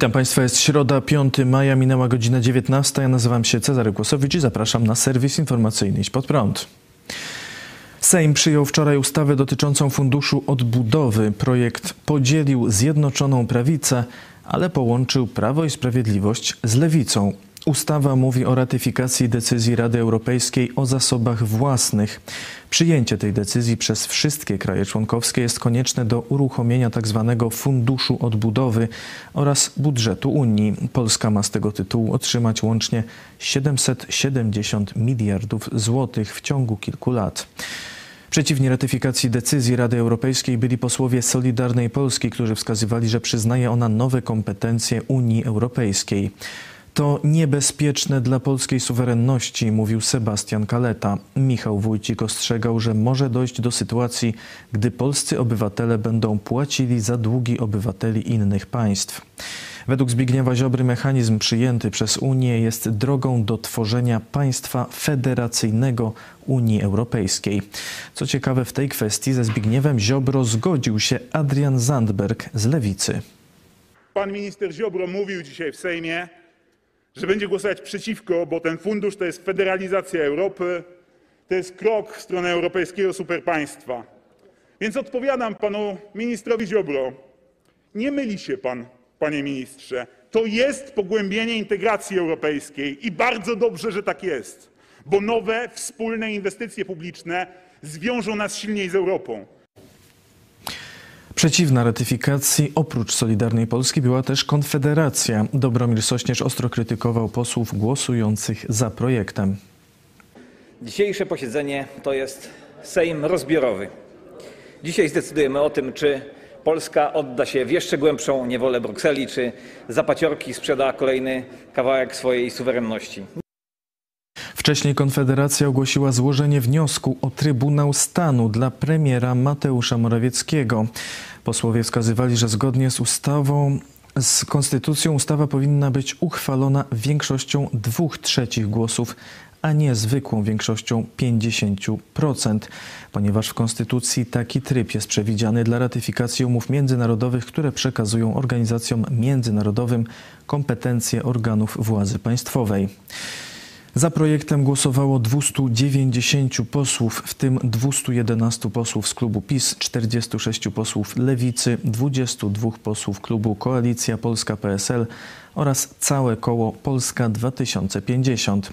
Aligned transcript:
Witam 0.00 0.12
Państwa, 0.12 0.42
jest 0.42 0.58
środa, 0.60 1.00
5 1.00 1.34
maja, 1.46 1.76
minęła 1.76 2.08
godzina 2.08 2.40
19. 2.40 3.02
Ja 3.02 3.08
nazywam 3.08 3.44
się 3.44 3.60
Cezary 3.60 3.92
Głosowicz 3.92 4.34
i 4.34 4.40
zapraszam 4.40 4.86
na 4.86 4.94
serwis 4.94 5.38
informacyjny 5.38 6.00
Idź 6.00 6.10
Pod 6.10 6.26
Prąd. 6.26 6.66
Sejm 8.00 8.34
przyjął 8.34 8.64
wczoraj 8.64 8.96
ustawę 8.96 9.36
dotyczącą 9.36 9.90
Funduszu 9.90 10.44
Odbudowy. 10.46 11.32
Projekt 11.32 11.92
podzielił 11.92 12.70
Zjednoczoną 12.70 13.46
Prawicę, 13.46 14.04
ale 14.44 14.70
połączył 14.70 15.26
Prawo 15.26 15.64
i 15.64 15.70
Sprawiedliwość 15.70 16.56
z 16.64 16.74
Lewicą. 16.74 17.32
Ustawa 17.66 18.16
mówi 18.16 18.44
o 18.44 18.54
ratyfikacji 18.54 19.28
decyzji 19.28 19.76
Rady 19.76 19.98
Europejskiej 19.98 20.72
o 20.76 20.86
zasobach 20.86 21.44
własnych. 21.44 22.20
Przyjęcie 22.70 23.18
tej 23.18 23.32
decyzji 23.32 23.76
przez 23.76 24.06
wszystkie 24.06 24.58
kraje 24.58 24.86
członkowskie 24.86 25.40
jest 25.40 25.60
konieczne 25.60 26.04
do 26.04 26.20
uruchomienia 26.20 26.90
tzw. 26.90 27.34
Tak 27.38 27.52
Funduszu 27.52 28.18
Odbudowy 28.20 28.88
oraz 29.34 29.72
budżetu 29.76 30.30
Unii. 30.32 30.74
Polska 30.92 31.30
ma 31.30 31.42
z 31.42 31.50
tego 31.50 31.72
tytułu 31.72 32.12
otrzymać 32.12 32.62
łącznie 32.62 33.04
770 33.38 34.96
miliardów 34.96 35.68
złotych 35.72 36.34
w 36.34 36.40
ciągu 36.40 36.76
kilku 36.76 37.10
lat. 37.10 37.46
Przeciwni 38.30 38.68
ratyfikacji 38.68 39.30
decyzji 39.30 39.76
Rady 39.76 39.98
Europejskiej 39.98 40.58
byli 40.58 40.78
posłowie 40.78 41.22
Solidarnej 41.22 41.90
Polski, 41.90 42.30
którzy 42.30 42.54
wskazywali, 42.54 43.08
że 43.08 43.20
przyznaje 43.20 43.70
ona 43.70 43.88
nowe 43.88 44.22
kompetencje 44.22 45.02
Unii 45.02 45.44
Europejskiej. 45.44 46.30
To 46.94 47.20
niebezpieczne 47.24 48.20
dla 48.20 48.40
polskiej 48.40 48.80
suwerenności, 48.80 49.72
mówił 49.72 50.00
Sebastian 50.00 50.66
Kaleta. 50.66 51.18
Michał 51.36 51.78
Wójcik 51.78 52.22
ostrzegał, 52.22 52.80
że 52.80 52.94
może 52.94 53.30
dojść 53.30 53.60
do 53.60 53.70
sytuacji, 53.70 54.34
gdy 54.72 54.90
polscy 54.90 55.40
obywatele 55.40 55.98
będą 55.98 56.38
płacili 56.38 57.00
za 57.00 57.16
długi 57.16 57.58
obywateli 57.58 58.32
innych 58.32 58.66
państw. 58.66 59.20
Według 59.88 60.10
Zbigniewa 60.10 60.56
Ziobry 60.56 60.84
mechanizm 60.84 61.38
przyjęty 61.38 61.90
przez 61.90 62.16
Unię 62.16 62.60
jest 62.60 62.88
drogą 62.88 63.44
do 63.44 63.58
tworzenia 63.58 64.20
państwa 64.20 64.86
federacyjnego 64.92 66.12
Unii 66.46 66.82
Europejskiej. 66.82 67.62
Co 68.14 68.26
ciekawe, 68.26 68.64
w 68.64 68.72
tej 68.72 68.88
kwestii 68.88 69.32
ze 69.32 69.44
Zbigniewem 69.44 69.98
Ziobro 69.98 70.44
zgodził 70.44 71.00
się 71.00 71.20
Adrian 71.32 71.78
Zandberg 71.78 72.50
z 72.54 72.66
Lewicy. 72.66 73.22
Pan 74.14 74.32
minister 74.32 74.72
Ziobro 74.72 75.06
mówił 75.06 75.42
dzisiaj 75.42 75.72
w 75.72 75.76
Sejmie, 75.76 76.28
że 77.16 77.26
będzie 77.26 77.48
głosować 77.48 77.80
przeciwko, 77.80 78.46
bo 78.46 78.60
ten 78.60 78.78
fundusz 78.78 79.16
to 79.16 79.24
jest 79.24 79.44
federalizacja 79.44 80.24
Europy, 80.24 80.82
to 81.48 81.54
jest 81.54 81.76
krok 81.76 82.16
w 82.16 82.20
stronę 82.20 82.50
europejskiego 82.50 83.12
superpaństwa. 83.12 84.04
Więc 84.80 84.96
odpowiadam 84.96 85.54
panu 85.54 85.96
ministrowi 86.14 86.66
Ziobro: 86.66 87.12
nie 87.94 88.12
myli 88.12 88.38
się 88.38 88.58
pan, 88.58 88.86
panie 89.18 89.42
ministrze. 89.42 90.06
To 90.30 90.44
jest 90.46 90.92
pogłębienie 90.92 91.56
integracji 91.56 92.18
europejskiej 92.18 93.06
i 93.06 93.10
bardzo 93.10 93.56
dobrze, 93.56 93.92
że 93.92 94.02
tak 94.02 94.22
jest, 94.22 94.72
bo 95.06 95.20
nowe 95.20 95.68
wspólne 95.74 96.32
inwestycje 96.32 96.84
publiczne 96.84 97.46
zwiążą 97.82 98.36
nas 98.36 98.56
silniej 98.56 98.88
z 98.88 98.94
Europą. 98.94 99.46
Przeciwna 101.40 101.84
ratyfikacji 101.84 102.72
oprócz 102.74 103.14
Solidarnej 103.14 103.66
Polski 103.66 104.02
była 104.02 104.22
też 104.22 104.44
Konfederacja. 104.44 105.46
Dobromir 105.52 106.02
Sośnierz 106.02 106.42
ostro 106.42 106.70
krytykował 106.70 107.28
posłów 107.28 107.78
głosujących 107.78 108.66
za 108.68 108.90
projektem. 108.90 109.56
Dzisiejsze 110.82 111.26
posiedzenie 111.26 111.84
to 112.02 112.12
jest 112.12 112.50
Sejm 112.82 113.24
rozbiorowy. 113.24 113.88
Dzisiaj 114.84 115.08
zdecydujemy 115.08 115.60
o 115.60 115.70
tym, 115.70 115.92
czy 115.92 116.20
Polska 116.64 117.12
odda 117.12 117.46
się 117.46 117.64
w 117.64 117.70
jeszcze 117.70 117.98
głębszą 117.98 118.46
niewolę 118.46 118.80
Brukseli, 118.80 119.26
czy 119.26 119.52
za 119.88 120.02
paciorki 120.04 120.54
sprzeda 120.54 120.92
kolejny 120.92 121.44
kawałek 121.72 122.16
swojej 122.16 122.50
suwerenności. 122.50 123.22
Wcześniej 124.60 124.94
Konfederacja 124.94 125.68
ogłosiła 125.68 126.12
złożenie 126.12 126.60
wniosku 126.60 127.16
o 127.22 127.30
Trybunał 127.30 127.92
Stanu 127.92 128.48
dla 128.48 128.70
premiera 128.70 129.34
Mateusza 129.34 129.98
Morawieckiego. 129.98 130.86
Posłowie 131.44 131.82
wskazywali, 131.82 132.36
że 132.36 132.48
zgodnie 132.48 132.90
z 132.90 133.00
ustawą 133.00 133.78
z 134.20 134.44
konstytucją 134.44 135.12
ustawa 135.12 135.46
powinna 135.46 135.90
być 135.90 136.16
uchwalona 136.20 136.84
większością 136.92 137.68
dwóch 137.72 138.18
trzecich 138.18 138.70
głosów, 138.70 139.16
a 139.62 139.72
nie 139.72 139.94
zwykłą 139.94 140.42
większością 140.42 141.04
50%, 141.18 142.58
ponieważ 143.12 143.48
w 143.48 143.54
konstytucji 143.54 144.26
taki 144.26 144.62
tryb 144.62 144.94
jest 144.94 145.06
przewidziany 145.06 145.64
dla 145.64 145.78
ratyfikacji 145.78 146.44
umów 146.44 146.70
międzynarodowych, 146.70 147.46
które 147.46 147.72
przekazują 147.72 148.34
organizacjom 148.34 149.04
międzynarodowym 149.10 150.04
kompetencje 150.46 151.22
organów 151.22 151.76
władzy 151.80 152.18
państwowej. 152.18 152.88
Za 153.94 154.10
projektem 154.10 154.64
głosowało 154.64 155.18
290 155.18 156.54
posłów, 156.70 157.22
w 157.26 157.34
tym 157.34 157.58
211 157.64 158.70
posłów 158.70 159.08
z 159.08 159.14
klubu 159.14 159.40
PiS, 159.40 159.76
46 159.78 160.68
posłów 160.68 161.16
Lewicy, 161.16 161.78
22 161.84 162.70
posłów 162.82 163.20
klubu 163.20 163.54
Koalicja 163.54 164.18
Polska 164.18 164.56
PSL 164.56 165.06
oraz 165.54 165.94
całe 165.98 166.36
koło 166.36 166.72
Polska 166.72 167.28
2050. 167.28 168.72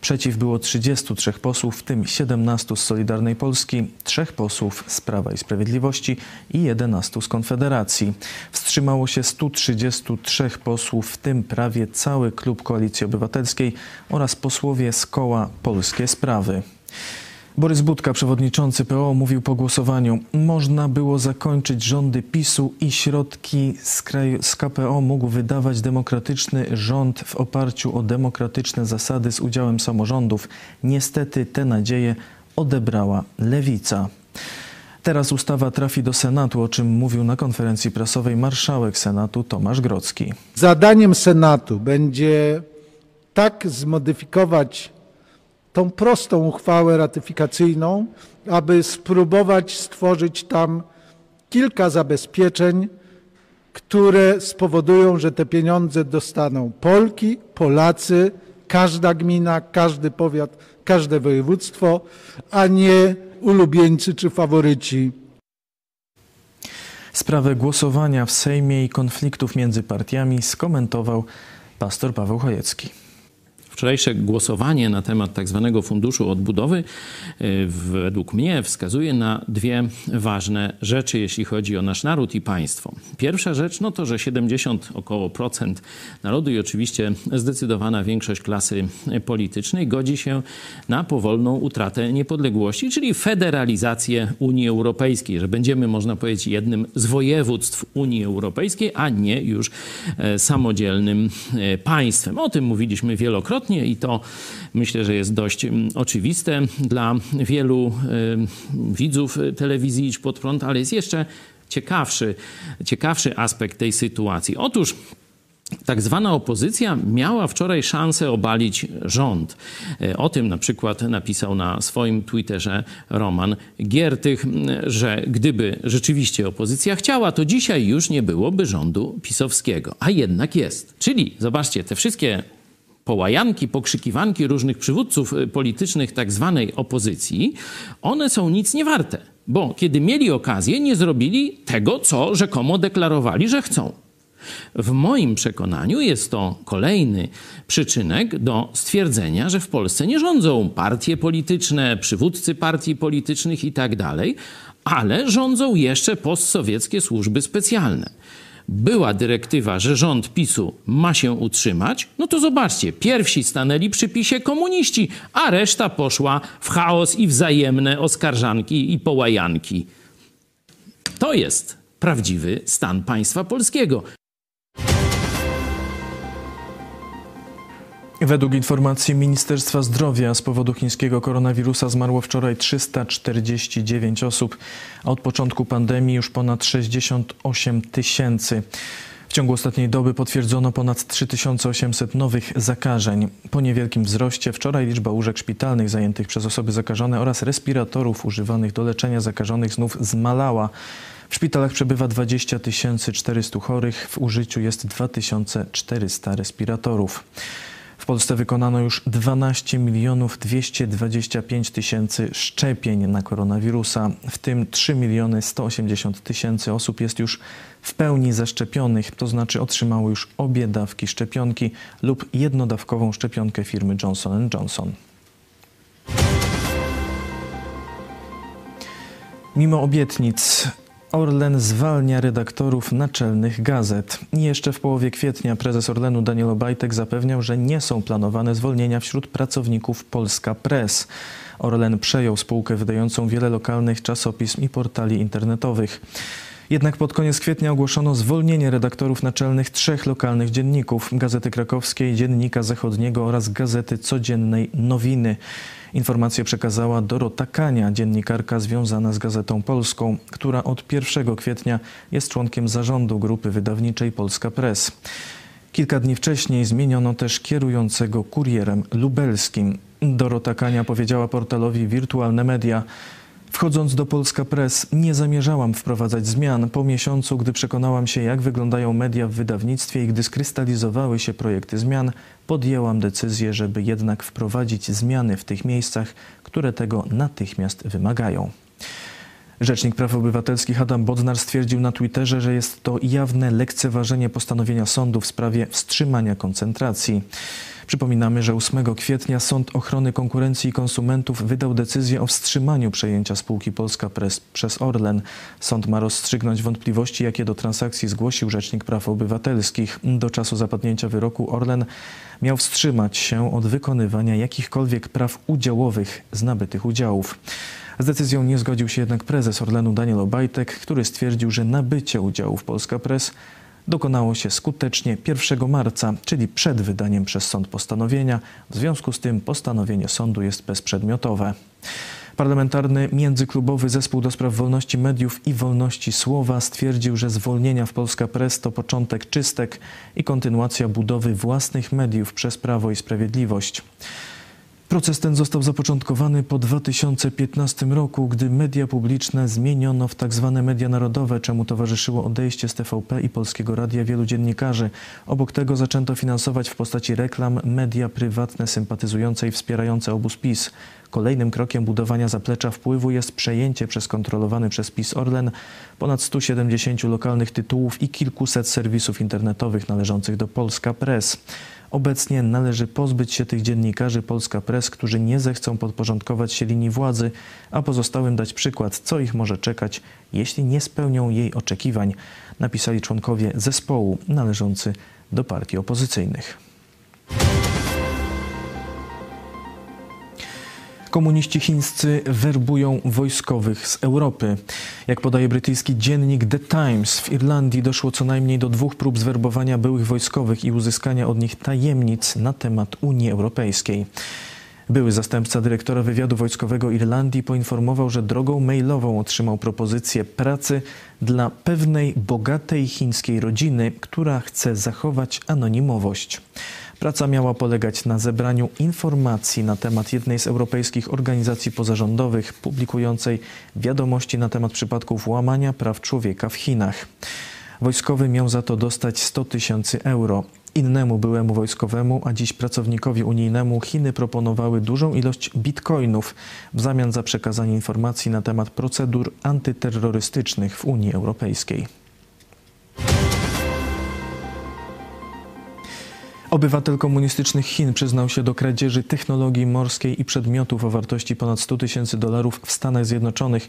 Przeciw 0.00 0.36
było 0.36 0.58
33 0.58 1.32
posłów, 1.32 1.76
w 1.76 1.82
tym 1.82 2.06
17 2.06 2.76
z 2.76 2.80
Solidarnej 2.80 3.36
Polski, 3.36 3.90
3 4.04 4.26
posłów 4.26 4.84
z 4.86 5.00
Prawa 5.00 5.32
i 5.32 5.38
Sprawiedliwości 5.38 6.16
i 6.50 6.62
11 6.62 7.22
z 7.22 7.28
Konfederacji. 7.28 8.12
Wstrzymało 8.52 9.06
się 9.06 9.22
133 9.22 10.50
posłów, 10.64 11.10
w 11.10 11.16
tym 11.16 11.42
prawie 11.42 11.86
cały 11.86 12.32
klub 12.32 12.62
Koalicji 12.62 13.06
Obywatelskiej 13.06 13.74
oraz 14.10 14.36
posłowie 14.36 14.92
z 14.92 15.06
koła 15.06 15.50
Polskie 15.62 16.08
Sprawy. 16.08 16.62
Borys 17.58 17.80
Budka, 17.80 18.12
przewodniczący 18.12 18.84
PO, 18.84 19.14
mówił 19.14 19.42
po 19.42 19.54
głosowaniu: 19.54 20.18
Można 20.32 20.88
było 20.88 21.18
zakończyć 21.18 21.82
rządy 21.82 22.22
PiSu 22.22 22.74
i 22.80 22.92
środki 22.92 23.74
z, 23.82 24.02
kraju, 24.02 24.42
z 24.42 24.56
KPO 24.56 25.00
mógł 25.00 25.28
wydawać 25.28 25.80
demokratyczny 25.80 26.66
rząd 26.72 27.20
w 27.20 27.36
oparciu 27.36 27.98
o 27.98 28.02
demokratyczne 28.02 28.86
zasady 28.86 29.32
z 29.32 29.40
udziałem 29.40 29.80
samorządów. 29.80 30.48
Niestety 30.84 31.46
te 31.46 31.64
nadzieje 31.64 32.16
odebrała 32.56 33.24
lewica. 33.38 34.08
Teraz 35.02 35.32
ustawa 35.32 35.70
trafi 35.70 36.02
do 36.02 36.12
Senatu, 36.12 36.62
o 36.62 36.68
czym 36.68 36.86
mówił 36.86 37.24
na 37.24 37.36
konferencji 37.36 37.90
prasowej 37.90 38.36
marszałek 38.36 38.98
Senatu 38.98 39.44
Tomasz 39.44 39.80
Grocki. 39.80 40.32
Zadaniem 40.54 41.14
Senatu 41.14 41.80
będzie 41.80 42.62
tak 43.34 43.66
zmodyfikować 43.68 44.95
tą 45.76 45.90
prostą 45.90 46.44
uchwałę 46.46 46.96
ratyfikacyjną, 46.96 48.06
aby 48.50 48.82
spróbować 48.82 49.78
stworzyć 49.78 50.44
tam 50.44 50.82
kilka 51.50 51.90
zabezpieczeń, 51.90 52.88
które 53.72 54.40
spowodują, 54.40 55.18
że 55.18 55.32
te 55.32 55.46
pieniądze 55.46 56.04
dostaną 56.04 56.72
Polki, 56.80 57.36
Polacy, 57.54 58.30
każda 58.68 59.14
gmina, 59.14 59.60
każdy 59.60 60.10
powiat, 60.10 60.56
każde 60.84 61.20
województwo, 61.20 62.00
a 62.50 62.66
nie 62.66 63.14
ulubieńcy 63.40 64.14
czy 64.14 64.30
faworyci. 64.30 65.12
Sprawę 67.12 67.54
głosowania 67.54 68.26
w 68.26 68.30
Sejmie 68.30 68.84
i 68.84 68.88
konfliktów 68.88 69.56
między 69.56 69.82
partiami 69.82 70.42
skomentował 70.42 71.24
pastor 71.78 72.14
Paweł 72.14 72.38
Chojecki. 72.38 73.05
Wczorajsze 73.76 74.14
głosowanie 74.14 74.88
na 74.88 75.02
temat 75.02 75.34
tak 75.34 75.48
zwanego 75.48 75.82
funduszu 75.82 76.30
odbudowy 76.30 76.84
y, 77.40 77.66
według 77.68 78.34
mnie 78.34 78.62
wskazuje 78.62 79.14
na 79.14 79.44
dwie 79.48 79.88
ważne 80.08 80.76
rzeczy, 80.82 81.18
jeśli 81.18 81.44
chodzi 81.44 81.76
o 81.76 81.82
nasz 81.82 82.02
naród 82.02 82.34
i 82.34 82.40
państwo. 82.40 82.92
Pierwsza 83.16 83.54
rzecz 83.54 83.80
no 83.80 83.90
to, 83.90 84.06
że 84.06 84.18
70 84.18 84.88
około 84.94 85.30
procent 85.30 85.82
narodu 86.22 86.50
i 86.50 86.58
oczywiście 86.58 87.12
zdecydowana 87.32 88.04
większość 88.04 88.40
klasy 88.40 88.88
politycznej 89.24 89.86
godzi 89.86 90.16
się 90.16 90.42
na 90.88 91.04
powolną 91.04 91.56
utratę 91.56 92.12
niepodległości, 92.12 92.90
czyli 92.90 93.14
federalizację 93.14 94.32
Unii 94.38 94.68
Europejskiej, 94.68 95.40
że 95.40 95.48
będziemy, 95.48 95.88
można 95.88 96.16
powiedzieć, 96.16 96.46
jednym 96.46 96.86
z 96.94 97.06
województw 97.06 97.84
Unii 97.94 98.24
Europejskiej, 98.24 98.90
a 98.94 99.08
nie 99.08 99.42
już 99.42 99.70
e, 100.18 100.38
samodzielnym 100.38 101.30
e, 101.54 101.78
państwem. 101.78 102.38
O 102.38 102.50
tym 102.50 102.64
mówiliśmy 102.64 103.16
wielokrotnie 103.16 103.65
wielokrotnie 103.66 103.86
i 103.86 103.96
to 103.96 104.20
myślę, 104.74 105.04
że 105.04 105.14
jest 105.14 105.34
dość 105.34 105.64
mm, 105.64 105.88
oczywiste 105.94 106.60
dla 106.78 107.14
wielu 107.32 107.92
widzów 108.72 109.38
telewizji 109.56 110.06
Idź 110.06 110.18
Pod 110.18 110.38
Prąd, 110.38 110.64
ale 110.64 110.78
jest 110.78 110.92
jeszcze 110.92 111.26
ciekawszy, 111.68 112.34
ciekawszy 112.84 113.36
aspekt 113.36 113.78
tej 113.78 113.92
sytuacji. 113.92 114.56
Otóż 114.56 114.94
tak 115.84 116.02
zwana 116.02 116.32
opozycja 116.32 116.96
miała 117.06 117.46
wczoraj 117.46 117.82
szansę 117.82 118.30
obalić 118.30 118.86
rząd. 119.02 119.56
E, 120.00 120.16
o 120.16 120.28
tym 120.28 120.48
na 120.48 120.58
przykład 120.58 121.02
napisał 121.02 121.54
na 121.54 121.80
swoim 121.80 122.22
Twitterze 122.22 122.84
Roman 123.10 123.56
Giertych, 123.82 124.44
że 124.86 125.22
gdyby 125.26 125.78
rzeczywiście 125.84 126.48
opozycja 126.48 126.96
chciała, 126.96 127.32
to 127.32 127.44
dzisiaj 127.44 127.86
już 127.86 128.10
nie 128.10 128.22
byłoby 128.22 128.66
rządu 128.66 129.18
pisowskiego. 129.22 129.94
A 130.00 130.10
jednak 130.10 130.56
jest. 130.56 130.94
Czyli 130.98 131.34
zobaczcie, 131.38 131.84
te 131.84 131.94
wszystkie 131.94 132.42
połajanki, 133.06 133.68
pokrzykiwanki 133.68 134.46
różnych 134.46 134.78
przywódców 134.78 135.32
e, 135.32 135.46
politycznych 135.46 136.12
tak 136.12 136.32
zwanej 136.32 136.74
opozycji, 136.74 137.54
one 138.02 138.30
są 138.30 138.50
nic 138.50 138.74
nie 138.74 138.84
warte. 138.84 139.18
Bo 139.46 139.74
kiedy 139.74 140.00
mieli 140.00 140.30
okazję, 140.30 140.80
nie 140.80 140.96
zrobili 140.96 141.58
tego, 141.64 141.98
co 141.98 142.34
rzekomo 142.34 142.78
deklarowali, 142.78 143.48
że 143.48 143.62
chcą. 143.62 143.92
W 144.74 144.90
moim 144.90 145.34
przekonaniu 145.34 146.00
jest 146.00 146.30
to 146.30 146.58
kolejny 146.64 147.28
przyczynek 147.66 148.38
do 148.38 148.68
stwierdzenia, 148.72 149.48
że 149.48 149.60
w 149.60 149.68
Polsce 149.68 150.06
nie 150.06 150.18
rządzą 150.18 150.70
partie 150.70 151.16
polityczne, 151.16 151.96
przywódcy 151.96 152.54
partii 152.54 152.96
politycznych 152.96 153.64
i 153.64 153.72
tak 153.72 153.92
ale 154.84 155.30
rządzą 155.30 155.74
jeszcze 155.74 156.16
postsowieckie 156.16 157.00
służby 157.00 157.42
specjalne. 157.42 158.10
Była 158.68 159.14
dyrektywa, 159.14 159.78
że 159.78 159.96
rząd 159.96 160.34
PiSu 160.34 160.74
ma 160.86 161.14
się 161.14 161.32
utrzymać, 161.32 162.08
no 162.18 162.26
to 162.26 162.40
zobaczcie, 162.40 162.92
pierwsi 162.92 163.44
stanęli 163.44 163.90
przy 163.90 164.08
PiSie 164.08 164.40
komuniści, 164.40 165.08
a 165.32 165.50
reszta 165.50 165.88
poszła 165.88 166.40
w 166.60 166.68
chaos 166.68 167.18
i 167.18 167.26
wzajemne 167.26 168.00
oskarżanki 168.00 168.92
i 168.92 168.98
połajanki. 168.98 169.86
To 171.18 171.32
jest 171.32 171.78
prawdziwy 172.00 172.60
stan 172.64 173.04
państwa 173.04 173.44
polskiego. 173.44 174.02
Według 178.20 178.54
informacji 178.54 179.14
Ministerstwa 179.14 179.82
Zdrowia 179.82 180.34
z 180.34 180.42
powodu 180.42 180.74
chińskiego 180.74 181.20
koronawirusa 181.20 181.88
zmarło 181.88 182.20
wczoraj 182.20 182.56
349 182.56 184.22
osób, 184.22 184.58
a 185.04 185.10
od 185.10 185.20
początku 185.20 185.64
pandemii 185.64 186.16
już 186.16 186.30
ponad 186.30 186.64
68 186.64 187.82
tysięcy. 187.82 188.62
W 189.28 189.32
ciągu 189.32 189.52
ostatniej 189.52 189.88
doby 189.88 190.14
potwierdzono 190.14 190.72
ponad 190.72 191.06
3800 191.06 192.14
nowych 192.14 192.52
zakażeń. 192.56 193.28
Po 193.50 193.60
niewielkim 193.60 194.04
wzroście 194.04 194.52
wczoraj 194.52 194.86
liczba 194.86 195.10
łóżek 195.10 195.38
szpitalnych 195.38 195.90
zajętych 195.90 196.26
przez 196.26 196.46
osoby 196.46 196.72
zakażone 196.72 197.20
oraz 197.20 197.42
respiratorów 197.42 198.24
używanych 198.24 198.72
do 198.72 198.82
leczenia 198.82 199.20
zakażonych 199.20 199.72
znów 199.72 199.96
zmalała. 200.00 200.68
W 201.28 201.34
szpitalach 201.34 201.72
przebywa 201.72 202.08
20 202.08 202.60
400 203.12 203.60
chorych, 203.60 204.08
w 204.10 204.18
użyciu 204.18 204.60
jest 204.60 204.86
2400 204.86 206.36
respiratorów. 206.36 207.24
W 207.98 208.06
Polsce 208.06 208.36
wykonano 208.36 208.80
już 208.80 209.02
12 209.06 209.78
milionów 209.78 210.38
225 210.38 211.70
tysięcy 211.70 212.28
szczepień 212.32 213.06
na 213.06 213.22
koronawirusa, 213.22 214.10
w 214.30 214.38
tym 214.38 214.66
3 214.70 214.94
miliony 214.94 215.42
180 215.42 216.22
tysięcy 216.22 216.72
osób 216.72 217.00
jest 217.00 217.18
już 217.18 217.40
w 217.82 217.94
pełni 217.94 218.32
zaszczepionych, 218.32 219.10
to 219.10 219.26
znaczy 219.26 219.60
otrzymały 219.60 220.10
już 220.10 220.28
obie 220.38 220.68
dawki 220.68 221.06
szczepionki 221.06 221.70
lub 222.02 222.28
jednodawkową 222.34 223.12
szczepionkę 223.12 223.64
firmy 223.64 223.96
Johnson 224.02 224.48
Johnson. 224.54 224.92
Mimo 229.56 229.82
obietnic 229.82 230.68
Orlen 231.16 231.60
zwalnia 231.60 232.20
redaktorów 232.20 232.92
naczelnych 232.92 233.62
gazet. 233.62 234.18
Jeszcze 234.32 234.72
w 234.72 234.80
połowie 234.80 235.10
kwietnia 235.10 235.56
prezes 235.56 235.90
Orlenu 235.90 236.22
Daniel 236.22 236.50
Obajtek 236.50 236.94
zapewniał, 236.94 237.42
że 237.42 237.58
nie 237.58 237.80
są 237.80 238.02
planowane 238.02 238.54
zwolnienia 238.54 239.00
wśród 239.00 239.26
pracowników 239.26 240.04
Polska 240.04 240.54
Press. 240.54 241.08
Orlen 241.58 241.98
przejął 241.98 242.36
spółkę 242.36 242.76
wydającą 242.76 243.28
wiele 243.28 243.48
lokalnych 243.48 244.02
czasopism 244.02 244.62
i 244.62 244.68
portali 244.68 245.20
internetowych. 245.20 246.00
Jednak 246.70 246.96
pod 246.96 247.12
koniec 247.12 247.40
kwietnia 247.40 247.72
ogłoszono 247.72 248.14
zwolnienie 248.14 248.70
redaktorów 248.70 249.22
naczelnych 249.22 249.70
trzech 249.70 250.06
lokalnych 250.06 250.50
dzienników 250.50 251.08
Gazety 251.12 251.50
Krakowskiej, 251.50 252.14
Dziennika 252.14 252.62
Zachodniego 252.62 253.24
oraz 253.24 253.48
Gazety 253.48 253.98
Codziennej 253.98 254.70
Nowiny. 254.74 255.36
Informację 255.94 256.44
przekazała 256.44 257.02
Dorota 257.02 257.46
Kania, 257.46 257.92
dziennikarka 257.92 258.60
związana 258.60 259.12
z 259.12 259.18
Gazetą 259.18 259.62
Polską, 259.62 260.16
która 260.30 260.64
od 260.64 260.92
1 260.92 261.36
kwietnia 261.36 261.80
jest 262.12 262.28
członkiem 262.30 262.68
zarządu 262.68 263.18
grupy 263.18 263.50
wydawniczej 263.50 264.12
Polska 264.12 264.50
Press. 264.50 264.92
Kilka 265.72 266.00
dni 266.00 266.16
wcześniej 266.16 266.64
zmieniono 266.64 267.14
też 267.14 267.40
kierującego 267.40 268.24
kurierem 268.24 268.82
lubelskim. 268.94 269.78
Dorota 270.02 270.54
Kania 270.54 270.84
powiedziała 270.84 271.28
portalowi 271.28 271.86
Wirtualne 271.86 272.44
Media, 272.44 272.82
Wchodząc 273.56 273.94
do 273.94 274.06
Polska 274.06 274.44
Press, 274.44 274.86
nie 274.92 275.14
zamierzałam 275.14 275.74
wprowadzać 275.74 276.26
zmian. 276.26 276.70
Po 276.70 276.84
miesiącu, 276.84 277.38
gdy 277.38 277.52
przekonałam 277.52 278.06
się, 278.06 278.22
jak 278.22 278.40
wyglądają 278.40 278.92
media 278.92 279.28
w 279.28 279.30
wydawnictwie 279.30 280.04
i 280.04 280.06
gdy 280.06 280.22
skrystalizowały 280.22 281.18
się 281.18 281.34
projekty 281.34 281.78
zmian, 281.78 282.12
podjęłam 282.46 283.00
decyzję, 283.00 283.54
żeby 283.54 283.82
jednak 283.82 284.22
wprowadzić 284.22 284.90
zmiany 284.90 285.36
w 285.36 285.44
tych 285.44 285.64
miejscach, 285.64 286.14
które 286.42 286.72
tego 286.72 287.04
natychmiast 287.10 287.88
wymagają. 287.88 288.50
Rzecznik 289.60 289.94
Praw 289.94 290.14
Obywatelskich 290.14 290.80
Adam 290.80 291.04
Bodnar 291.04 291.38
stwierdził 291.38 291.80
na 291.80 291.92
Twitterze, 291.92 292.40
że 292.40 292.54
jest 292.54 292.82
to 292.82 292.98
jawne 293.02 293.50
lekceważenie 293.50 294.28
postanowienia 294.28 294.86
sądu 294.86 295.20
w 295.20 295.26
sprawie 295.26 295.66
wstrzymania 295.70 296.34
koncentracji. 296.34 297.22
Przypominamy, 297.86 298.42
że 298.42 298.54
8 298.54 298.94
kwietnia 298.94 299.40
Sąd 299.40 299.76
Ochrony 299.76 300.12
Konkurencji 300.12 300.70
i 300.70 300.72
Konsumentów 300.72 301.42
wydał 301.42 301.74
decyzję 301.74 302.22
o 302.22 302.26
wstrzymaniu 302.26 302.90
przejęcia 302.90 303.36
spółki 303.36 303.72
Polska 303.72 304.10
Press 304.10 304.40
przez 304.40 304.82
Orlen. 304.82 305.22
Sąd 305.60 305.86
ma 305.86 306.00
rozstrzygnąć 306.00 306.62
wątpliwości, 306.62 307.24
jakie 307.24 307.44
do 307.44 307.54
transakcji 307.54 308.08
zgłosił 308.08 308.50
Rzecznik 308.50 308.84
Praw 308.84 309.08
Obywatelskich. 309.08 310.00
Do 310.04 310.30
czasu 310.30 310.56
zapadnięcia 310.56 311.08
wyroku 311.08 311.54
Orlen 311.54 311.84
miał 312.42 312.56
wstrzymać 312.56 313.16
się 313.16 313.54
od 313.54 313.66
wykonywania 313.66 314.36
jakichkolwiek 314.36 315.08
praw 315.08 315.38
udziałowych 315.46 316.22
z 316.32 316.42
nabytych 316.42 316.84
udziałów. 316.84 317.38
Z 317.98 318.06
decyzją 318.06 318.42
nie 318.42 318.58
zgodził 318.58 318.88
się 318.88 319.02
jednak 319.02 319.24
prezes 319.24 319.62
Orlenu 319.62 319.92
Daniel 319.92 320.20
Obajtek, 320.20 320.80
który 320.80 321.04
stwierdził, 321.04 321.50
że 321.50 321.64
nabycie 321.64 322.20
udziałów 322.20 322.64
Polska 322.64 322.98
Press 322.98 323.32
dokonało 323.88 324.34
się 324.34 324.50
skutecznie 324.50 325.16
1 325.26 325.68
marca, 325.68 326.14
czyli 326.24 326.48
przed 326.48 326.82
wydaniem 326.82 327.24
przez 327.24 327.48
sąd 327.48 327.68
postanowienia. 327.68 328.40
W 328.70 328.76
związku 328.76 329.12
z 329.12 329.20
tym 329.20 329.40
postanowienie 329.40 330.08
sądu 330.08 330.42
jest 330.42 330.62
bezprzedmiotowe. 330.62 331.54
Parlamentarny 332.36 333.08
Międzyklubowy 333.12 333.88
Zespół 333.88 334.20
do 334.20 334.30
Spraw 334.30 334.54
Wolności 334.54 334.98
Mediów 334.98 335.46
i 335.46 335.54
Wolności 335.54 336.12
Słowa 336.12 336.60
stwierdził, 336.60 337.16
że 337.16 337.30
zwolnienia 337.30 337.86
w 337.86 337.92
Polska 337.92 338.28
Press 338.28 338.60
to 338.60 338.72
początek 338.72 339.30
czystek 339.30 339.80
i 340.16 340.24
kontynuacja 340.24 340.88
budowy 340.88 341.34
własnych 341.34 341.92
mediów 341.92 342.32
przez 342.32 342.58
Prawo 342.58 342.90
i 342.90 342.96
Sprawiedliwość. 342.96 343.82
Proces 344.88 345.20
ten 345.20 345.36
został 345.36 345.62
zapoczątkowany 345.62 346.42
po 346.42 346.58
2015 346.58 347.86
roku, 347.86 348.28
gdy 348.28 348.50
media 348.50 348.86
publiczne 348.86 349.48
zmieniono 349.48 350.08
w 350.08 350.14
tzw. 350.14 350.52
Tak 350.54 350.64
media 350.64 350.88
narodowe, 350.88 351.40
czemu 351.40 351.64
towarzyszyło 351.64 352.24
odejście 352.24 352.68
z 352.68 352.74
TVP 352.74 353.20
i 353.20 353.28
Polskiego 353.28 353.74
Radia 353.74 354.04
wielu 354.04 354.26
dziennikarzy. 354.26 354.90
Obok 355.26 355.52
tego 355.52 355.76
zaczęto 355.76 356.14
finansować 356.14 356.68
w 356.68 356.76
postaci 356.76 357.14
reklam 357.14 357.60
media 357.64 358.08
prywatne 358.08 358.66
sympatyzujące 358.66 359.48
i 359.48 359.50
wspierające 359.50 360.12
obóz 360.12 360.36
PiS. 360.36 360.70
Kolejnym 361.10 361.50
krokiem 361.50 361.84
budowania 361.84 362.28
zaplecza 362.28 362.70
wpływu 362.70 363.10
jest 363.10 363.32
przejęcie 363.32 363.86
przez 363.86 364.08
kontrolowany 364.08 364.68
przez 364.68 364.90
PiS 364.90 365.16
Orlen 365.16 365.50
ponad 365.98 366.22
170 366.22 367.04
lokalnych 367.04 367.50
tytułów 367.50 368.02
i 368.02 368.08
kilkuset 368.08 368.68
serwisów 368.68 369.20
internetowych 369.20 369.88
należących 369.88 370.36
do 370.36 370.48
Polska 370.48 370.94
Press. 370.94 371.38
Obecnie 371.96 372.42
należy 372.42 372.86
pozbyć 372.86 373.32
się 373.32 373.46
tych 373.46 373.62
dziennikarzy 373.62 374.22
Polska 374.22 374.60
Press, 374.60 374.90
którzy 374.90 375.20
nie 375.20 375.40
zechcą 375.40 375.78
podporządkować 375.78 376.52
się 376.52 376.66
linii 376.66 376.90
władzy, 376.90 377.30
a 377.70 377.82
pozostałym 377.82 378.36
dać 378.36 378.52
przykład, 378.52 378.98
co 378.98 379.20
ich 379.20 379.34
może 379.34 379.58
czekać, 379.58 380.02
jeśli 380.32 380.64
nie 380.64 380.80
spełnią 380.80 381.30
jej 381.30 381.54
oczekiwań, 381.54 382.14
napisali 382.60 383.00
członkowie 383.00 383.52
zespołu 383.54 384.18
należący 384.28 384.92
do 385.32 385.44
partii 385.44 385.78
opozycyjnych. 385.78 386.65
Komuniści 391.16 391.60
chińscy 391.60 392.22
werbują 392.26 393.00
wojskowych 393.04 393.88
z 393.88 393.98
Europy. 394.04 394.56
Jak 395.06 395.20
podaje 395.20 395.48
brytyjski 395.48 395.96
dziennik 395.96 396.44
The 396.44 396.58
Times, 396.58 397.20
w 397.20 397.32
Irlandii 397.32 397.82
doszło 397.82 398.10
co 398.10 398.24
najmniej 398.24 398.58
do 398.58 398.68
dwóch 398.68 398.94
prób 398.94 399.18
zwerbowania 399.18 399.78
byłych 399.78 400.06
wojskowych 400.06 400.64
i 400.64 400.72
uzyskania 400.72 401.28
od 401.28 401.38
nich 401.38 401.56
tajemnic 401.56 402.36
na 402.36 402.52
temat 402.52 402.96
Unii 403.00 403.30
Europejskiej. 403.30 404.06
Były 404.88 405.12
zastępca 405.12 405.60
dyrektora 405.60 406.02
wywiadu 406.02 406.36
wojskowego 406.36 406.90
Irlandii 406.90 407.42
poinformował, 407.42 408.10
że 408.10 408.22
drogą 408.22 408.60
mailową 408.60 409.20
otrzymał 409.20 409.58
propozycję 409.58 410.24
pracy 410.24 410.82
dla 411.22 411.50
pewnej 411.50 412.14
bogatej 412.16 412.88
chińskiej 412.88 413.40
rodziny, 413.40 413.92
która 414.00 414.40
chce 414.40 414.76
zachować 414.76 415.40
anonimowość. 415.46 416.40
Praca 416.98 417.26
miała 417.26 417.54
polegać 417.54 418.04
na 418.04 418.18
zebraniu 418.18 418.68
informacji 418.78 419.64
na 419.64 419.76
temat 419.76 420.12
jednej 420.12 420.38
z 420.38 420.46
europejskich 420.46 421.12
organizacji 421.12 421.72
pozarządowych 421.72 422.52
publikującej 422.52 423.40
wiadomości 423.76 424.38
na 424.38 424.48
temat 424.48 424.72
przypadków 424.72 425.28
łamania 425.28 425.72
praw 425.72 426.00
człowieka 426.00 426.48
w 426.48 426.54
Chinach. 426.54 427.08
Wojskowy 427.80 428.28
miał 428.28 428.48
za 428.48 428.62
to 428.62 428.76
dostać 428.76 429.18
100 429.18 429.44
tysięcy 429.44 430.02
euro. 430.04 430.44
Innemu 430.74 431.18
byłemu 431.18 431.54
wojskowemu, 431.54 432.20
a 432.24 432.32
dziś 432.32 432.52
pracownikowi 432.52 433.24
unijnemu 433.24 433.80
Chiny 433.80 434.12
proponowały 434.12 434.80
dużą 434.80 435.14
ilość 435.14 435.50
bitcoinów 435.56 436.34
w 436.74 436.80
zamian 436.80 437.12
za 437.12 437.22
przekazanie 437.22 437.74
informacji 437.74 438.30
na 438.30 438.42
temat 438.42 438.70
procedur 438.70 439.32
antyterrorystycznych 439.42 440.76
w 440.76 440.84
Unii 440.84 441.12
Europejskiej. 441.12 441.86
Obywatel 446.50 446.98
komunistycznych 446.98 447.66
Chin 447.66 447.94
przyznał 447.94 448.28
się 448.28 448.42
do 448.42 448.54
kradzieży 448.54 449.02
technologii 449.02 449.66
morskiej 449.66 450.20
i 450.20 450.24
przedmiotów 450.24 450.84
o 450.84 450.90
wartości 450.90 451.36
ponad 451.36 451.60
100 451.60 451.76
tysięcy 451.76 452.16
dolarów 452.16 452.60
w 452.64 452.72
Stanach 452.72 453.06
Zjednoczonych 453.06 453.68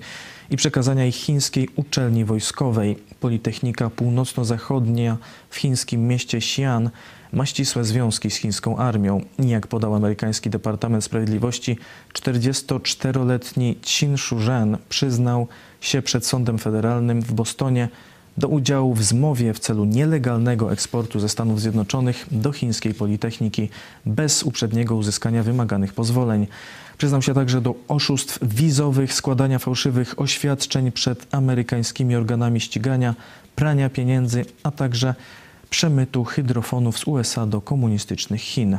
i 0.50 0.58
przekazania 0.58 1.06
ich 1.06 1.16
chińskiej 1.16 1.70
uczelni 1.76 2.26
wojskowej. 2.26 2.98
Politechnika 3.20 3.90
Północno-Zachodnia 3.90 5.18
w 5.50 5.56
chińskim 5.56 6.08
mieście 6.08 6.38
Xi'an 6.38 6.90
ma 7.34 7.46
ścisłe 7.46 7.84
związki 7.84 8.32
z 8.32 8.36
chińską 8.36 8.78
armią. 8.78 9.22
Jak 9.40 9.68
podał 9.68 9.96
amerykański 9.96 10.50
Departament 10.50 11.04
Sprawiedliwości, 11.04 11.78
44-letni 12.14 13.76
Qin 13.76 14.18
Shuzhen 14.18 14.78
przyznał 14.90 15.48
się 15.82 16.02
przed 16.02 16.26
sądem 16.26 16.58
federalnym 16.58 17.22
w 17.22 17.34
Bostonie 17.34 17.90
do 18.38 18.48
udziału 18.48 18.94
w 18.94 19.04
zmowie 19.04 19.54
w 19.54 19.60
celu 19.60 19.86
nielegalnego 19.86 20.72
eksportu 20.72 21.20
ze 21.20 21.30
Stanów 21.30 21.62
Zjednoczonych 21.62 22.26
do 22.32 22.52
chińskiej 22.52 22.94
Politechniki 22.94 23.70
bez 24.06 24.44
uprzedniego 24.44 24.96
uzyskania 24.96 25.44
wymaganych 25.44 25.94
pozwoleń. 25.94 26.48
Przyznał 26.98 27.22
się 27.22 27.34
także 27.34 27.62
do 27.62 27.76
oszustw 27.88 28.40
wizowych, 28.42 29.14
składania 29.14 29.60
fałszywych 29.60 30.20
oświadczeń 30.20 30.92
przed 30.92 31.36
amerykańskimi 31.36 32.16
organami 32.16 32.62
ścigania, 32.62 33.16
prania 33.56 33.90
pieniędzy, 33.90 34.46
a 34.64 34.72
także 34.72 35.16
przemytu 35.70 36.24
hydrofonów 36.24 37.00
z 37.00 37.08
USA 37.08 37.46
do 37.46 37.62
komunistycznych 37.62 38.42
Chin. 38.42 38.78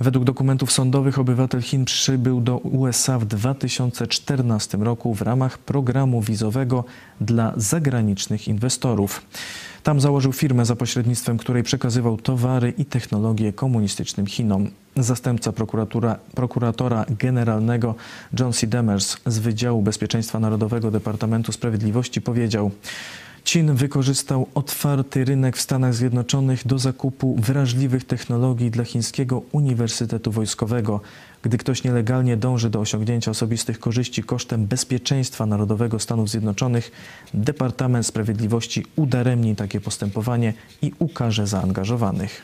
Według 0.00 0.24
dokumentów 0.24 0.72
sądowych 0.72 1.18
obywatel 1.18 1.62
Chin 1.62 1.84
przybył 1.84 2.40
do 2.40 2.58
USA 2.58 3.18
w 3.18 3.24
2014 3.24 4.78
roku 4.78 5.14
w 5.14 5.22
ramach 5.22 5.58
programu 5.58 6.22
wizowego 6.22 6.84
dla 7.20 7.52
zagranicznych 7.56 8.48
inwestorów. 8.48 9.22
Tam 9.82 10.00
założył 10.00 10.32
firmę, 10.32 10.64
za 10.64 10.76
pośrednictwem 10.76 11.38
której 11.38 11.62
przekazywał 11.62 12.16
towary 12.16 12.72
i 12.78 12.84
technologie 12.84 13.52
komunistycznym 13.52 14.26
Chinom. 14.26 14.70
Zastępca 14.96 15.52
prokuratora 16.34 17.04
generalnego 17.18 17.94
John 18.40 18.52
C. 18.52 18.66
Demers 18.66 19.16
z 19.26 19.38
Wydziału 19.38 19.82
Bezpieczeństwa 19.82 20.40
Narodowego 20.40 20.90
Departamentu 20.90 21.52
Sprawiedliwości 21.52 22.20
powiedział: 22.20 22.70
Chin 23.44 23.74
wykorzystał 23.74 24.46
otwarty 24.54 25.24
rynek 25.24 25.56
w 25.56 25.60
Stanach 25.60 25.94
Zjednoczonych 25.94 26.66
do 26.66 26.78
zakupu 26.78 27.36
wrażliwych 27.36 28.04
technologii 28.04 28.70
dla 28.70 28.84
chińskiego 28.84 29.42
Uniwersytetu 29.52 30.32
Wojskowego. 30.32 31.00
Gdy 31.42 31.58
ktoś 31.58 31.84
nielegalnie 31.84 32.36
dąży 32.36 32.70
do 32.70 32.80
osiągnięcia 32.80 33.30
osobistych 33.30 33.80
korzyści 33.80 34.22
kosztem 34.22 34.66
bezpieczeństwa 34.66 35.46
narodowego 35.46 35.98
Stanów 35.98 36.30
Zjednoczonych, 36.30 36.90
Departament 37.34 38.06
Sprawiedliwości 38.06 38.86
udaremni 38.96 39.56
takie 39.56 39.80
postępowanie 39.80 40.54
i 40.82 40.92
ukarze 40.98 41.46
zaangażowanych. 41.46 42.42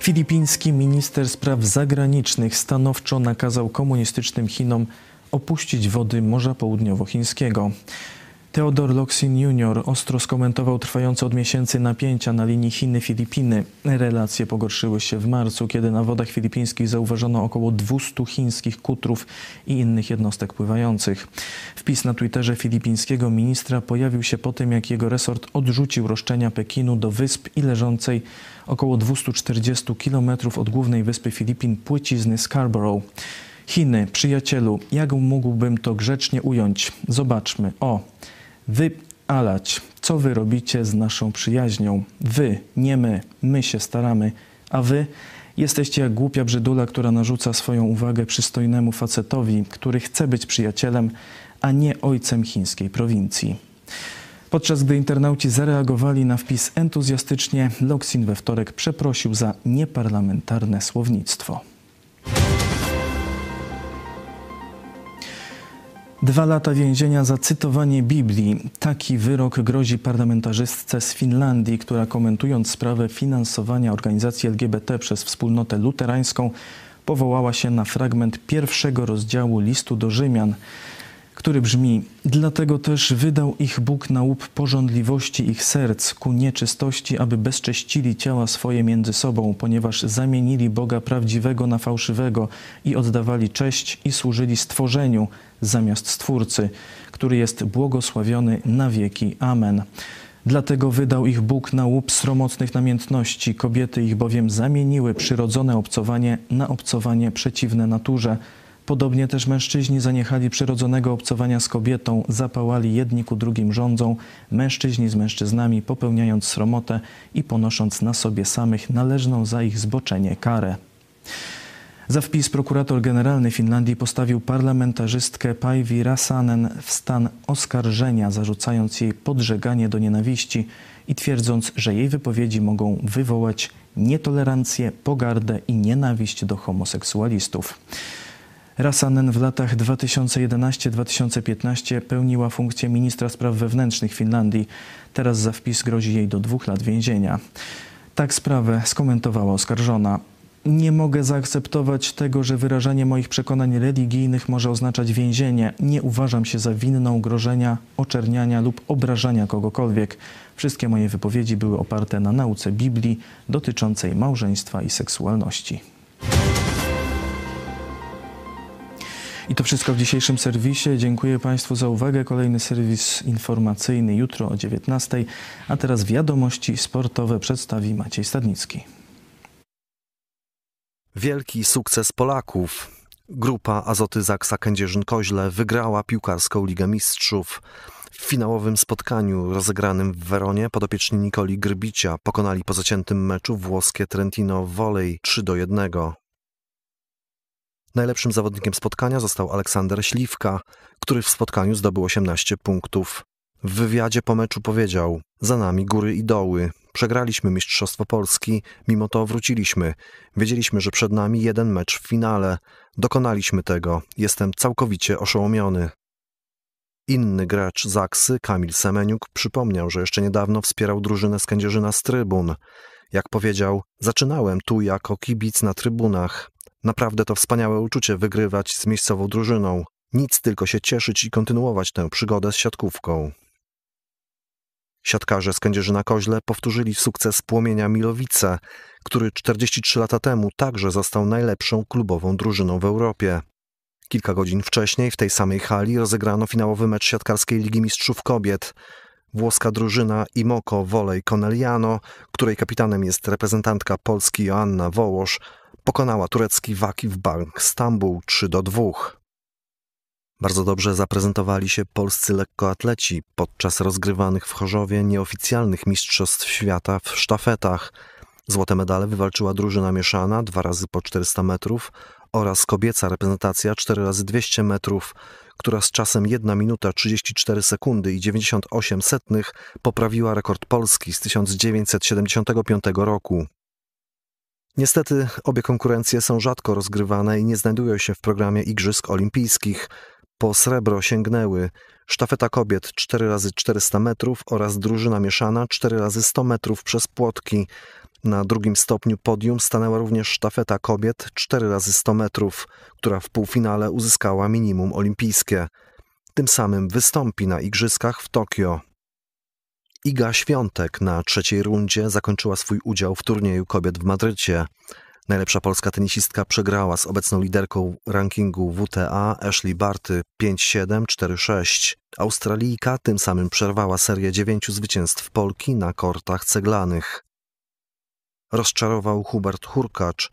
Filipiński 0.00 0.72
minister 0.72 1.28
spraw 1.28 1.64
zagranicznych 1.64 2.56
stanowczo 2.56 3.18
nakazał 3.18 3.68
komunistycznym 3.68 4.48
Chinom 4.48 4.86
opuścić 5.32 5.88
wody 5.88 6.22
Morza 6.22 6.54
Południowochińskiego. 6.54 7.70
Theodor 8.52 8.94
Locsin 8.94 9.38
Jr. 9.38 9.82
ostro 9.86 10.20
skomentował 10.20 10.78
trwające 10.78 11.26
od 11.26 11.34
miesięcy 11.34 11.80
napięcia 11.80 12.32
na 12.32 12.44
linii 12.44 12.70
Chiny-Filipiny. 12.70 13.64
Relacje 13.84 14.46
pogorszyły 14.46 15.00
się 15.00 15.18
w 15.18 15.26
marcu, 15.26 15.68
kiedy 15.68 15.90
na 15.90 16.04
wodach 16.04 16.28
filipińskich 16.28 16.88
zauważono 16.88 17.44
około 17.44 17.70
200 17.70 18.26
chińskich 18.26 18.82
kutrów 18.82 19.26
i 19.66 19.72
innych 19.72 20.10
jednostek 20.10 20.52
pływających. 20.52 21.28
Wpis 21.76 22.04
na 22.04 22.14
Twitterze 22.14 22.56
filipińskiego 22.56 23.30
ministra 23.30 23.80
pojawił 23.80 24.22
się 24.22 24.38
po 24.38 24.52
tym, 24.52 24.72
jak 24.72 24.90
jego 24.90 25.08
resort 25.08 25.46
odrzucił 25.52 26.06
roszczenia 26.06 26.50
Pekinu 26.50 26.96
do 26.96 27.10
wysp 27.10 27.48
i 27.56 27.62
leżącej 27.62 28.22
około 28.66 28.96
240 28.96 29.94
km 29.94 30.30
od 30.56 30.70
głównej 30.70 31.02
wyspy 31.02 31.30
Filipin 31.30 31.76
płycizny 31.76 32.38
Scarborough. 32.38 33.02
Chiny, 33.68 34.06
przyjacielu, 34.12 34.80
jak 34.92 35.12
mógłbym 35.12 35.78
to 35.78 35.94
grzecznie 35.94 36.42
ująć? 36.42 36.92
Zobaczmy. 37.08 37.72
O, 37.80 38.00
wy, 38.68 38.90
alać, 39.26 39.80
co 40.00 40.18
wy 40.18 40.34
robicie 40.34 40.84
z 40.84 40.94
naszą 40.94 41.32
przyjaźnią? 41.32 42.04
Wy, 42.20 42.58
nie 42.76 42.96
my, 42.96 43.20
my 43.42 43.62
się 43.62 43.80
staramy, 43.80 44.32
a 44.70 44.82
wy 44.82 45.06
jesteście 45.56 46.02
jak 46.02 46.14
głupia 46.14 46.44
brzydula, 46.44 46.86
która 46.86 47.12
narzuca 47.12 47.52
swoją 47.52 47.84
uwagę 47.84 48.26
przystojnemu 48.26 48.92
facetowi, 48.92 49.64
który 49.68 50.00
chce 50.00 50.28
być 50.28 50.46
przyjacielem, 50.46 51.10
a 51.60 51.72
nie 51.72 52.00
ojcem 52.00 52.44
chińskiej 52.44 52.90
prowincji. 52.90 53.56
Podczas 54.50 54.82
gdy 54.82 54.96
internauci 54.96 55.50
zareagowali 55.50 56.24
na 56.24 56.36
wpis 56.36 56.72
entuzjastycznie, 56.74 57.70
Loksin 57.80 58.24
we 58.24 58.34
wtorek 58.34 58.72
przeprosił 58.72 59.34
za 59.34 59.54
nieparlamentarne 59.64 60.80
słownictwo. 60.80 61.60
Dwa 66.22 66.44
lata 66.44 66.74
więzienia 66.74 67.24
za 67.24 67.38
cytowanie 67.38 68.02
Biblii. 68.02 68.70
Taki 68.78 69.18
wyrok 69.18 69.60
grozi 69.60 69.98
parlamentarzystce 69.98 71.00
z 71.00 71.14
Finlandii, 71.14 71.78
która 71.78 72.06
komentując 72.06 72.70
sprawę 72.70 73.08
finansowania 73.08 73.92
organizacji 73.92 74.48
LGBT 74.48 74.98
przez 74.98 75.24
wspólnotę 75.24 75.78
luterańską, 75.78 76.50
powołała 77.06 77.52
się 77.52 77.70
na 77.70 77.84
fragment 77.84 78.38
pierwszego 78.46 79.06
rozdziału 79.06 79.60
listu 79.60 79.96
do 79.96 80.10
Rzymian, 80.10 80.54
który 81.38 81.60
brzmi: 81.60 82.02
Dlatego 82.24 82.78
też 82.78 83.12
wydał 83.12 83.56
ich 83.58 83.80
Bóg 83.80 84.10
na 84.10 84.22
łup 84.22 84.48
porządliwości 84.48 85.50
ich 85.50 85.64
serc 85.64 86.14
ku 86.14 86.32
nieczystości, 86.32 87.18
aby 87.18 87.38
bezcześcili 87.38 88.16
ciała 88.16 88.46
swoje 88.46 88.84
między 88.84 89.12
sobą, 89.12 89.54
ponieważ 89.54 90.02
zamienili 90.02 90.70
Boga 90.70 91.00
prawdziwego 91.00 91.66
na 91.66 91.78
fałszywego 91.78 92.48
i 92.84 92.96
oddawali 92.96 93.50
cześć 93.50 94.00
i 94.04 94.12
służyli 94.12 94.56
stworzeniu 94.56 95.28
zamiast 95.60 96.06
Stwórcy, 96.08 96.70
który 97.12 97.36
jest 97.36 97.64
błogosławiony 97.64 98.60
na 98.64 98.90
wieki. 98.90 99.36
Amen. 99.38 99.82
Dlatego 100.46 100.90
wydał 100.90 101.26
ich 101.26 101.40
Bóg 101.40 101.72
na 101.72 101.86
łup 101.86 102.12
sromotnych 102.12 102.74
namiętności. 102.74 103.54
Kobiety 103.54 104.04
ich 104.04 104.16
bowiem 104.16 104.50
zamieniły 104.50 105.14
przyrodzone 105.14 105.76
obcowanie 105.76 106.38
na 106.50 106.68
obcowanie 106.68 107.30
przeciwne 107.30 107.86
naturze. 107.86 108.36
Podobnie 108.88 109.28
też 109.28 109.46
mężczyźni 109.46 110.00
zaniechali 110.00 110.50
przyrodzonego 110.50 111.12
obcowania 111.12 111.60
z 111.60 111.68
kobietą, 111.68 112.24
zapałali 112.28 112.94
jedni 112.94 113.24
ku 113.24 113.36
drugim 113.36 113.72
rządzą, 113.72 114.16
mężczyźni 114.50 115.08
z 115.08 115.14
mężczyznami, 115.14 115.82
popełniając 115.82 116.44
sromotę 116.44 117.00
i 117.34 117.42
ponosząc 117.44 118.02
na 118.02 118.14
sobie 118.14 118.44
samych 118.44 118.90
należną 118.90 119.46
za 119.46 119.62
ich 119.62 119.78
zboczenie 119.78 120.36
karę. 120.36 120.76
Za 122.08 122.20
wpis 122.20 122.48
prokurator 122.48 123.00
generalny 123.00 123.50
Finlandii 123.50 123.96
postawił 123.96 124.40
parlamentarzystkę 124.40 125.54
Päivi 125.54 126.02
Rasanen 126.02 126.68
w 126.82 126.90
stan 126.92 127.28
oskarżenia, 127.46 128.30
zarzucając 128.30 129.00
jej 129.00 129.14
podżeganie 129.14 129.88
do 129.88 129.98
nienawiści 129.98 130.66
i 131.08 131.14
twierdząc, 131.14 131.72
że 131.76 131.94
jej 131.94 132.08
wypowiedzi 132.08 132.60
mogą 132.60 132.98
wywołać 133.02 133.70
nietolerancję, 133.96 134.92
pogardę 135.04 135.58
i 135.68 135.74
nienawiść 135.74 136.44
do 136.44 136.56
homoseksualistów. 136.56 137.78
Rasanen 138.78 139.30
w 139.30 139.40
latach 139.40 139.76
2011-2015 139.76 142.00
pełniła 142.00 142.50
funkcję 142.50 142.88
ministra 142.88 143.28
spraw 143.28 143.54
wewnętrznych 143.54 144.14
Finlandii. 144.14 144.68
Teraz 145.14 145.38
za 145.38 145.52
wpis 145.52 145.82
grozi 145.82 146.14
jej 146.14 146.28
do 146.28 146.40
dwóch 146.40 146.66
lat 146.66 146.82
więzienia. 146.82 147.38
Tak 148.14 148.34
sprawę 148.34 148.82
skomentowała 148.84 149.52
oskarżona. 149.52 150.20
Nie 150.66 150.92
mogę 150.92 151.24
zaakceptować 151.24 152.12
tego, 152.12 152.44
że 152.44 152.56
wyrażanie 152.56 153.06
moich 153.06 153.28
przekonań 153.28 153.78
religijnych 153.78 154.48
może 154.48 154.70
oznaczać 154.70 155.12
więzienie. 155.12 155.72
Nie 155.80 156.02
uważam 156.02 156.44
się 156.44 156.58
za 156.58 156.74
winną 156.74 157.20
grożenia, 157.20 157.78
oczerniania 157.96 158.60
lub 158.60 158.80
obrażania 158.88 159.46
kogokolwiek. 159.46 160.18
Wszystkie 160.56 160.88
moje 160.88 161.08
wypowiedzi 161.08 161.56
były 161.56 161.78
oparte 161.78 162.20
na 162.20 162.32
nauce 162.32 162.72
Biblii 162.72 163.18
dotyczącej 163.48 164.16
małżeństwa 164.16 164.82
i 164.82 164.90
seksualności. 164.90 165.80
I 169.48 169.54
to 169.54 169.64
wszystko 169.64 169.94
w 169.94 169.96
dzisiejszym 169.96 170.38
serwisie. 170.38 170.90
Dziękuję 170.96 171.38
Państwu 171.38 171.76
za 171.76 171.88
uwagę. 171.88 172.24
Kolejny 172.24 172.60
serwis 172.60 173.22
informacyjny 173.22 174.16
jutro 174.16 174.48
o 174.48 174.56
19, 174.56 175.24
a 175.68 175.76
teraz 175.76 176.04
wiadomości 176.04 176.76
sportowe 176.76 177.40
przedstawi 177.40 177.94
Maciej 177.94 178.24
Stadnicki. 178.24 178.84
Wielki 181.16 181.64
sukces 181.64 182.12
Polaków. 182.12 182.90
Grupa 183.28 183.82
Azoty 183.86 184.22
Zaksa 184.22 184.56
Kędzierzyn-Koźle 184.56 185.50
wygrała 185.50 186.02
piłkarską 186.02 186.66
Ligę 186.66 186.86
Mistrzów. 186.86 187.62
W 188.10 188.24
finałowym 188.24 188.76
spotkaniu 188.76 189.52
rozegranym 189.54 190.12
w 190.12 190.24
Weronie 190.24 190.70
podopieczni 190.70 191.18
Nikoli 191.18 191.58
Grbicia 191.58 192.16
pokonali 192.22 192.64
po 192.64 192.74
zaciętym 192.74 193.26
meczu 193.26 193.56
włoskie 193.56 194.06
Trentino 194.06 194.66
Volley 194.66 195.18
3 195.22 195.42
do 195.42 195.56
1. 195.56 195.90
Najlepszym 197.94 198.32
zawodnikiem 198.32 198.74
spotkania 198.74 199.20
został 199.20 199.52
Aleksander 199.52 200.06
Śliwka, 200.06 200.60
który 201.00 201.22
w 201.22 201.28
spotkaniu 201.28 201.74
zdobył 201.74 202.04
18 202.04 202.56
punktów. 202.56 203.24
W 203.62 203.74
wywiadzie 203.74 204.22
po 204.22 204.34
meczu 204.34 204.60
powiedział: 204.60 205.20
Za 205.40 205.56
nami 205.56 205.86
góry 205.86 206.14
i 206.14 206.24
doły. 206.24 206.70
Przegraliśmy 206.92 207.50
Mistrzostwo 207.50 208.04
Polski, 208.04 208.62
mimo 208.88 209.08
to 209.08 209.26
wróciliśmy. 209.26 209.94
Wiedzieliśmy, 210.36 210.80
że 210.80 210.90
przed 210.90 211.12
nami 211.12 211.42
jeden 211.42 211.72
mecz 211.72 212.00
w 212.00 212.08
finale. 212.08 212.58
Dokonaliśmy 212.96 213.62
tego. 213.62 214.02
Jestem 214.16 214.50
całkowicie 214.56 215.18
oszołomiony. 215.18 215.90
Inny 217.08 217.46
gracz 217.46 217.84
Zaksy, 217.84 218.38
Kamil 218.42 218.72
Semeniuk, 218.72 219.26
przypomniał, 219.32 219.90
że 219.90 220.00
jeszcze 220.00 220.22
niedawno 220.22 220.62
wspierał 220.62 221.00
drużynę 221.00 221.38
z 221.38 221.46
Kędzierzyna 221.46 221.92
z 221.92 222.02
trybun. 222.02 222.54
Jak 223.12 223.28
powiedział, 223.28 223.82
zaczynałem 224.00 224.58
tu 224.66 224.80
jako 224.80 225.16
kibic 225.16 225.62
na 225.62 225.74
trybunach. 225.74 226.50
Naprawdę 226.84 227.24
to 227.24 227.34
wspaniałe 227.34 227.80
uczucie 227.80 228.16
wygrywać 228.16 228.76
z 228.76 228.86
miejscową 228.86 229.28
drużyną. 229.28 229.84
Nic 230.12 230.40
tylko 230.40 230.66
się 230.66 230.80
cieszyć 230.80 231.24
i 231.24 231.30
kontynuować 231.30 231.92
tę 231.92 232.10
przygodę 232.10 232.52
z 232.52 232.56
siatkówką. 232.56 233.32
Siatkarze 235.02 235.52
z 235.52 235.60
Kędzierzyna 235.60 236.04
Koźle 236.04 236.38
powtórzyli 236.44 236.94
sukces 236.94 237.42
Płomienia 237.42 237.88
Milowice, 237.88 238.58
który 239.04 239.32
43 239.32 239.98
lata 239.98 240.20
temu 240.20 240.48
także 240.56 240.90
został 240.90 241.26
najlepszą 241.26 241.84
klubową 241.88 242.36
drużyną 242.36 242.78
w 242.78 242.84
Europie. 242.84 243.40
Kilka 244.08 244.34
godzin 244.34 244.62
wcześniej 244.62 245.10
w 245.10 245.16
tej 245.16 245.30
samej 245.30 245.58
hali 245.58 245.98
rozegrano 245.98 246.46
finałowy 246.46 246.88
mecz 246.88 247.04
siatkarskiej 247.04 247.58
Ligi 247.58 247.80
Mistrzów 247.80 248.22
Kobiet. 248.22 248.74
Włoska 249.34 249.70
drużyna 249.70 250.24
Imoko 250.34 250.84
Volley 250.84 251.22
Coneliano, 251.22 252.00
której 252.32 252.56
kapitanem 252.56 253.04
jest 253.04 253.28
reprezentantka 253.28 253.96
Polski 254.02 254.44
Joanna 254.44 254.90
Wołosz, 254.90 255.38
pokonała 255.88 256.28
turecki 256.28 256.74
Wakif 256.74 257.16
Bank 257.16 257.62
Stambuł 257.62 258.20
3 258.26 258.48
do 258.48 258.62
2. 258.62 258.82
Bardzo 260.40 260.64
dobrze 260.64 260.94
zaprezentowali 260.94 261.68
się 261.68 261.82
polscy 261.92 262.32
lekkoatleci 262.34 263.22
podczas 263.34 263.80
rozgrywanych 263.80 264.46
w 264.46 264.52
Chorzowie 264.52 265.04
nieoficjalnych 265.04 265.86
Mistrzostw 265.86 266.48
Świata 266.48 266.98
w 267.02 267.08
sztafetach. 267.08 267.92
Złote 268.48 268.74
medale 268.74 269.06
wywalczyła 269.06 269.54
drużyna 269.54 269.92
mieszana 269.92 270.42
dwa 270.42 270.62
razy 270.62 270.86
po 270.90 271.02
400 271.02 271.42
metrów 271.42 271.92
oraz 272.32 272.66
kobieca 272.66 273.08
reprezentacja 273.08 273.74
4 273.74 274.04
razy 274.04 274.24
200 274.24 274.62
metrów, 274.62 275.14
która 275.56 275.80
z 275.80 275.90
czasem 275.90 276.26
1 276.26 276.58
minuta 276.58 276.92
34 276.92 277.62
sekundy 277.62 278.12
i 278.12 278.20
98 278.20 279.02
setnych 279.02 279.52
poprawiła 279.82 280.34
rekord 280.34 280.66
Polski 280.66 281.12
z 281.12 281.20
1975 281.20 282.84
roku. 282.96 283.46
Niestety 284.76 285.28
obie 285.44 285.62
konkurencje 285.62 286.20
są 286.20 286.40
rzadko 286.40 286.74
rozgrywane 286.74 287.40
i 287.40 287.44
nie 287.44 287.56
znajdują 287.56 287.98
się 287.98 288.14
w 288.14 288.20
programie 288.20 288.62
Igrzysk 288.62 289.10
Olimpijskich. 289.10 289.88
Po 290.38 290.54
srebro 290.54 291.02
sięgnęły 291.02 291.70
sztafeta 292.06 292.48
kobiet 292.48 292.92
4 292.92 293.28
razy 293.28 293.50
400 293.54 293.98
metrów 293.98 294.42
oraz 294.50 294.78
drużyna 294.78 295.20
mieszana 295.20 295.66
4 295.68 295.98
razy 295.98 296.22
100 296.22 296.44
metrów 296.44 296.82
przez 296.82 297.06
płotki. 297.06 297.68
Na 298.24 298.44
drugim 298.44 298.76
stopniu 298.76 299.16
podium 299.22 299.60
stanęła 299.60 299.98
również 299.98 300.28
sztafeta 300.28 300.78
kobiet 300.78 301.28
4 301.34 301.68
razy 301.68 301.92
100 301.92 302.14
metrów, 302.14 302.68
która 302.96 303.20
w 303.20 303.30
półfinale 303.30 303.90
uzyskała 303.90 304.48
minimum 304.48 304.92
olimpijskie. 304.92 305.66
Tym 306.34 306.48
samym 306.48 306.88
wystąpi 306.88 307.46
na 307.46 307.60
Igrzyskach 307.60 308.22
w 308.22 308.28
Tokio. 308.28 308.87
Iga 310.04 310.32
Świątek 310.32 311.00
na 311.00 311.22
trzeciej 311.22 311.62
rundzie 311.62 312.10
zakończyła 312.10 312.56
swój 312.56 312.78
udział 312.84 313.14
w 313.14 313.22
turnieju 313.22 313.66
kobiet 313.66 313.98
w 313.98 314.04
Madrycie. 314.04 314.66
Najlepsza 315.28 315.60
polska 315.60 315.90
tenisistka 315.90 316.44
przegrała 316.44 316.96
z 316.96 317.06
obecną 317.06 317.40
liderką 317.40 317.96
rankingu 318.06 318.72
WTA 318.72 319.36
Ashley 319.40 319.74
Barty 319.74 320.22
5-7-4-6. 320.42 321.96
Australijka 322.18 322.98
tym 322.98 323.18
samym 323.18 323.50
przerwała 323.50 323.98
serię 323.98 324.32
dziewięciu 324.32 324.72
zwycięstw 324.72 325.30
Polki 325.30 325.74
na 325.74 325.92
kortach 325.92 326.44
ceglanych. 326.44 327.24
Rozczarował 328.52 329.24
Hubert 329.24 329.66
Hurkacz. 329.66 330.30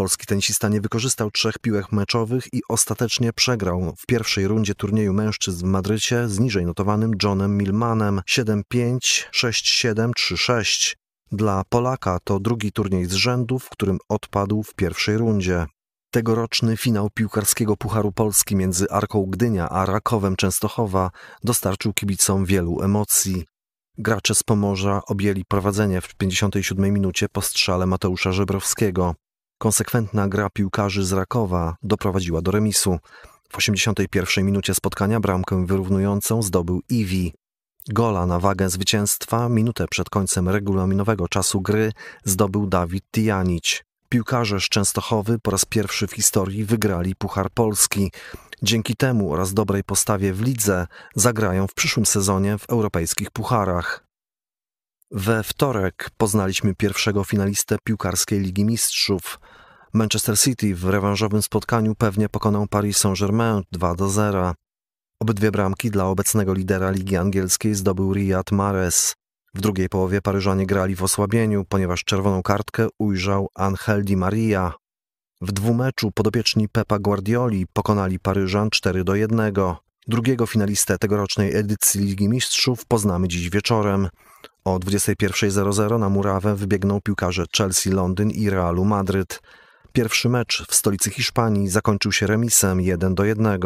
Polski 0.00 0.26
tenisista 0.26 0.68
nie 0.68 0.80
wykorzystał 0.80 1.30
trzech 1.30 1.58
piłek 1.58 1.92
meczowych 1.92 2.44
i 2.52 2.60
ostatecznie 2.68 3.32
przegrał 3.32 3.94
w 3.98 4.06
pierwszej 4.06 4.46
rundzie 4.46 4.74
turnieju 4.74 5.12
mężczyzn 5.12 5.66
w 5.66 5.68
Madrycie 5.68 6.28
z 6.28 6.38
niżej 6.38 6.66
notowanym 6.66 7.12
Johnem 7.22 7.56
Milmanem 7.56 8.20
7-5, 8.28 8.98
6-7, 9.34 10.10
3-6. 10.18 10.96
Dla 11.32 11.62
Polaka 11.68 12.18
to 12.24 12.40
drugi 12.40 12.72
turniej 12.72 13.06
z 13.06 13.12
rzędu, 13.12 13.58
w 13.58 13.70
którym 13.70 13.98
odpadł 14.08 14.62
w 14.62 14.74
pierwszej 14.74 15.16
rundzie. 15.18 15.66
Tegoroczny 16.10 16.76
finał 16.76 17.10
piłkarskiego 17.14 17.76
Pucharu 17.76 18.12
Polski 18.12 18.56
między 18.56 18.90
Arką 18.90 19.26
Gdynia 19.26 19.68
a 19.68 19.86
Rakowem 19.86 20.36
Częstochowa 20.36 21.10
dostarczył 21.44 21.92
kibicom 21.92 22.44
wielu 22.44 22.82
emocji. 22.82 23.44
Gracze 23.98 24.34
z 24.34 24.42
Pomorza 24.42 25.02
objęli 25.06 25.44
prowadzenie 25.44 26.00
w 26.00 26.14
57 26.14 26.92
minucie 26.92 27.28
po 27.28 27.42
strzale 27.42 27.86
Mateusza 27.86 28.32
Żebrowskiego. 28.32 29.14
Konsekwentna 29.62 30.28
gra 30.28 30.50
piłkarzy 30.50 31.04
z 31.04 31.12
Rakowa 31.12 31.76
doprowadziła 31.82 32.42
do 32.42 32.50
remisu. 32.50 32.98
W 33.50 33.56
81 33.56 34.46
minucie 34.46 34.74
spotkania 34.74 35.20
bramkę 35.20 35.66
wyrównującą 35.66 36.42
zdobył 36.42 36.82
Iwi. 36.88 37.32
Gola 37.88 38.26
na 38.26 38.40
wagę 38.40 38.70
zwycięstwa 38.70 39.48
minutę 39.48 39.86
przed 39.90 40.10
końcem 40.10 40.48
regulaminowego 40.48 41.28
czasu 41.28 41.60
gry 41.60 41.92
zdobył 42.24 42.66
Dawid 42.66 43.04
Tijanić. 43.10 43.84
Piłkarze 44.08 44.60
z 44.60 44.64
Częstochowy 44.64 45.38
po 45.38 45.50
raz 45.50 45.64
pierwszy 45.64 46.06
w 46.06 46.12
historii 46.12 46.64
wygrali 46.64 47.14
Puchar 47.14 47.50
Polski. 47.50 48.12
Dzięki 48.62 48.96
temu 48.96 49.32
oraz 49.32 49.54
dobrej 49.54 49.84
postawie 49.84 50.32
w 50.32 50.42
lidze 50.42 50.86
zagrają 51.14 51.66
w 51.66 51.74
przyszłym 51.74 52.06
sezonie 52.06 52.58
w 52.58 52.70
europejskich 52.70 53.30
pucharach. 53.30 54.10
We 55.12 55.42
wtorek 55.42 56.10
poznaliśmy 56.16 56.74
pierwszego 56.74 57.24
finalistę 57.24 57.76
piłkarskiej 57.84 58.40
Ligi 58.40 58.64
Mistrzów. 58.64 59.40
Manchester 59.92 60.38
City 60.38 60.74
w 60.74 60.84
rewanżowym 60.84 61.42
spotkaniu 61.42 61.94
pewnie 61.94 62.28
pokonał 62.28 62.66
Paris 62.66 62.96
Saint-Germain 62.96 63.62
2 63.72 63.94
do 63.94 64.08
0. 64.08 64.54
Obydwie 65.20 65.50
bramki 65.50 65.90
dla 65.90 66.06
obecnego 66.06 66.54
lidera 66.54 66.90
Ligi 66.90 67.16
Angielskiej 67.16 67.74
zdobył 67.74 68.14
Riyad 68.14 68.52
Mahrez. 68.52 69.14
W 69.54 69.60
drugiej 69.60 69.88
połowie 69.88 70.20
Paryżanie 70.20 70.66
grali 70.66 70.96
w 70.96 71.02
osłabieniu, 71.02 71.64
ponieważ 71.68 72.04
czerwoną 72.04 72.42
kartkę 72.42 72.88
ujrzał 72.98 73.48
Angel 73.54 74.04
Di 74.04 74.16
Maria. 74.16 74.72
W 75.40 75.52
dwumeczu 75.52 76.10
podopieczni 76.12 76.68
Pepa 76.68 76.98
Guardioli 76.98 77.66
pokonali 77.72 78.18
Paryżan 78.18 78.70
4 78.70 79.04
do 79.04 79.14
1. 79.14 79.52
Drugiego 80.06 80.46
finalistę 80.46 80.98
tegorocznej 80.98 81.56
edycji 81.56 82.00
Ligi 82.00 82.28
Mistrzów 82.28 82.86
poznamy 82.86 83.28
dziś 83.28 83.50
wieczorem. 83.50 84.08
O 84.64 84.78
21.00 84.78 85.98
na 85.98 86.08
murawę 86.08 86.56
wybiegną 86.56 87.00
piłkarze 87.00 87.44
Chelsea 87.56 87.90
Londyn 87.90 88.30
i 88.30 88.50
Realu 88.50 88.84
Madryt. 88.84 89.40
Pierwszy 89.92 90.28
mecz 90.28 90.64
w 90.68 90.74
stolicy 90.74 91.10
Hiszpanii 91.10 91.68
zakończył 91.68 92.12
się 92.12 92.26
remisem 92.26 92.80
1 92.80 93.14
do 93.14 93.24
1. 93.24 93.60